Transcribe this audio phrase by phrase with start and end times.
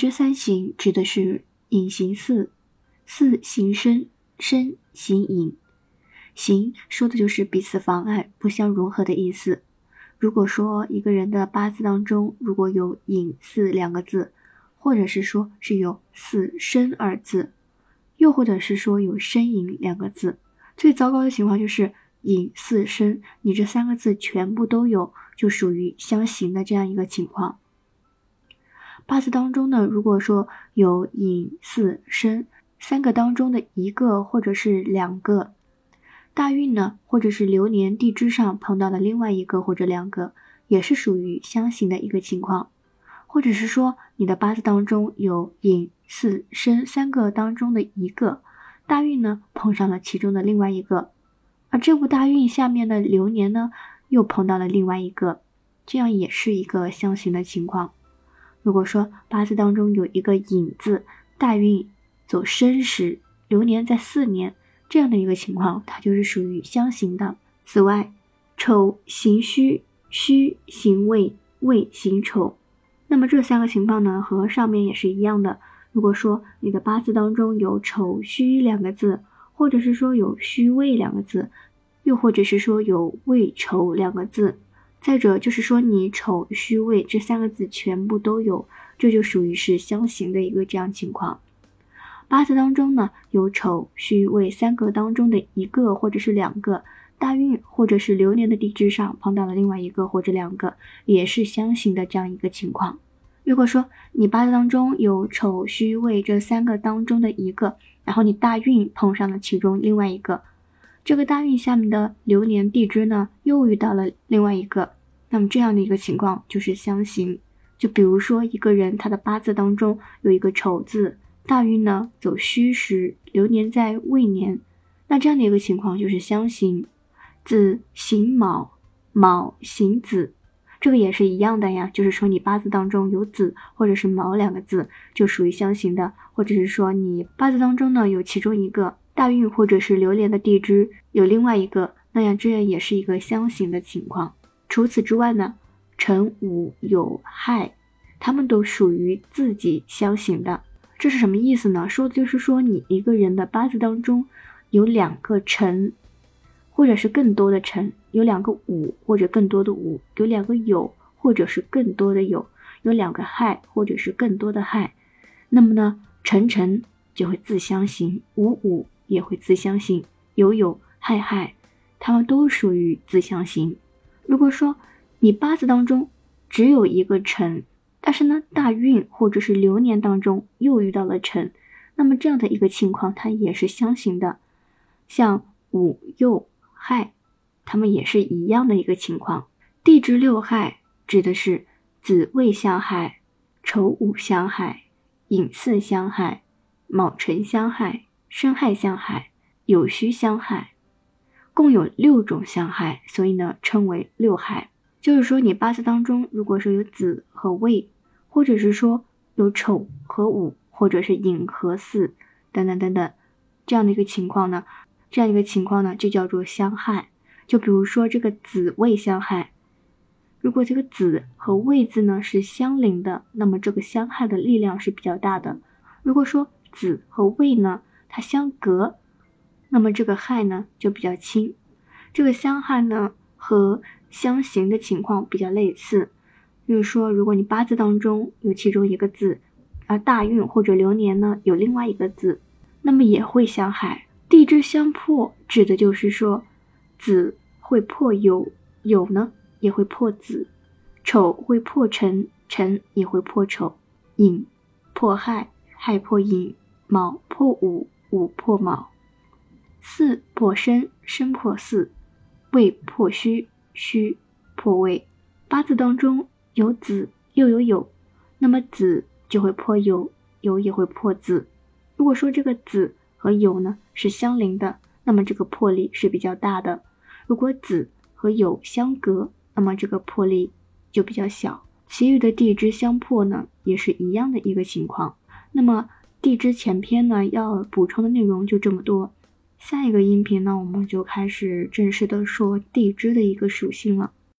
[0.00, 2.50] 支三行指的是隐形四，
[3.04, 5.58] 四行身身行隐。
[6.34, 9.62] 行说的就是彼此妨碍、不相融合的意思。
[10.18, 14.32] 如果说一个人的八字当中如果有隐四两个字，
[14.78, 17.52] 或者是说是有四生二字，
[18.16, 20.38] 又或者是说有身隐两个字，
[20.78, 21.92] 最糟糕的情况就是
[22.22, 27.58] 隐四身，你这三个字全部都有，就属于相形的这样一个情况。
[29.06, 32.46] 八字当中呢，如果说有寅、巳、申
[32.78, 35.52] 三个当中的一个或者是两个。
[36.32, 40.32] 大运呢，或者是流年地支上碰到的另外一个或者两个，
[40.68, 42.70] 也是属于相刑的一个情况，
[43.26, 48.42] 或者是说你的八字当中有寅巳申三个当中的一个，
[48.86, 51.10] 大运呢碰上了其中的另外一个，
[51.68, 53.72] 而这部大运下面的流年呢
[54.08, 55.42] 又碰到了另外一个，
[55.84, 57.92] 这样也是一个相刑的情况。
[58.62, 61.04] 如果说八字当中有一个寅字，
[61.38, 61.88] 大运
[62.26, 63.18] 走申时，
[63.48, 64.54] 流年在四年。
[64.88, 67.36] 这样的一个情况，它就是属于相刑的。
[67.64, 68.12] 此外，
[68.56, 72.56] 丑行戌，戌行未，未行丑。
[73.06, 75.60] 那么这三个情况呢，和上面也是一样的。
[75.92, 79.20] 如果说你的八字当中有丑戌两个字，
[79.54, 81.50] 或者是说有戌未两个字，
[82.02, 84.58] 又或者是说有未丑两个字，
[85.00, 88.66] 再者就是说你丑戌未这三个字全部都有，
[88.98, 91.40] 这就属于是相刑的一个这样情况。
[92.28, 96.84] 八字当中呢，有丑、戌、未三个当中的一个或者是两个
[97.18, 100.74] 大运，或者是流年的地支上碰到了另外一个或者两个，
[101.06, 102.98] 也是相刑的这样一个情况。
[103.42, 110.42] 如果说你八字当中有丑、戌、未这三个当中的一个，然后你大运碰上了其中另外一个，
[111.04, 114.92] 这个大运下面的流年地支呢又遇到了另外一个，
[115.30, 117.38] 那么这样的一个情况就是相刑。
[117.78, 121.18] 就比如说一个人他的八字当中有一个丑字。
[121.46, 124.60] 大运呢走戌时，流年在未年，
[125.08, 126.86] 那这样的一个情况就是相刑，
[127.44, 128.74] 子刑卯，
[129.12, 130.34] 卯刑子，
[130.80, 131.90] 这个也是一样的呀。
[131.92, 144.32] 就是说你八字当中有子或者是卯两个字，就属于相刑的；或者是说你八字当中呢有其中一个大运或者是流年的地支有另外一个，那样这样也是一个相刑的情况。
[144.66, 145.56] 除此之外呢，
[145.98, 147.74] 辰午酉亥，
[148.18, 150.62] 他们都属于自己相刑的。
[150.98, 151.86] 这是什么意思呢？
[151.86, 154.24] 说的就是说，你一个人的八字当中
[154.70, 155.92] 有两个辰，
[156.70, 162.46] 或者是更多的辰，有两个午或者更多的午，有两个酉或者是更多的酉，
[162.80, 164.94] 有两个亥或者是更多的亥。
[165.50, 166.82] 那么呢，辰辰
[167.14, 170.04] 就会自相刑，午午也会自相刑，
[170.36, 171.54] 酉酉亥亥，
[171.98, 173.76] 它们都属于自相刑。
[174.24, 174.76] 如果说
[175.18, 176.08] 你八字当中
[176.48, 177.64] 只有一个辰，
[178.00, 181.52] 但是呢，大运或者是流年当中又遇到了辰，
[181.96, 184.38] 那么这样的一个情况，它也是相刑的。
[185.08, 187.12] 像午酉亥，
[187.64, 189.48] 它们也是一样的一个情况。
[189.82, 190.78] 地支六害
[191.08, 191.66] 指的是
[192.00, 193.18] 子未相害、
[193.64, 194.84] 丑午相害、
[195.28, 196.42] 寅巳相害、
[196.86, 199.30] 卯辰相害、申亥相害、
[199.66, 200.70] 酉戌相害，
[201.52, 204.70] 共有六种相害，所以呢称为六害。
[205.00, 207.90] 就是说，你八字当中如果说有子和未，
[208.28, 209.04] 或者是说
[209.34, 212.14] 有丑和午，或者是寅和巳
[212.52, 213.12] 等等等等
[213.66, 214.64] 这样的一个情况呢，
[215.10, 217.08] 这样一个情况呢就叫做相害。
[217.48, 219.50] 就比如说这个子未相害，
[220.40, 225.58] 如果这个子和未字呢是相邻的，那么这个相害的力量是比较大的。
[226.04, 228.96] 如果说子和未呢它相隔，
[229.70, 231.54] 那么这个害呢就比较轻。
[232.12, 236.10] 这个相害呢和相刑的情况比较类似，
[236.66, 239.40] 就是说，如果你八字当中有其中一个字，
[239.86, 242.40] 而大运或者流年呢有另外一个字，
[242.82, 244.06] 那么也会相害。
[244.28, 246.44] 地支相破，指的就是说，
[246.98, 248.50] 子会破酉，
[248.84, 250.48] 酉呢也会破子，
[251.04, 253.76] 丑会破辰，辰也会破丑，
[254.16, 254.44] 寅
[254.92, 256.54] 破亥，亥破寅，
[256.86, 258.90] 卯破午，五破卯，
[259.80, 261.90] 巳破申，申破巳，
[262.52, 263.48] 未破戌。
[263.72, 264.18] 戌
[264.56, 265.06] 破位，
[265.48, 267.86] 八字当中有子又有酉，
[268.38, 270.10] 那么子就会破酉，
[270.42, 271.46] 酉也会破子。
[271.96, 276.80] 如果说这个子和酉呢是相邻的，那么这个破力是比较大的；
[277.26, 280.50] 如果子和酉相隔，那么这个破力
[280.90, 281.64] 就比较小。
[281.86, 285.14] 其余的地支相破呢，也是一样的一个情况。
[285.52, 285.88] 那么
[286.22, 289.12] 地支前篇呢要补充的内容就这么多。
[289.58, 294.12] 下一个音频呢，我们就开始正式的说地支的一个属性了。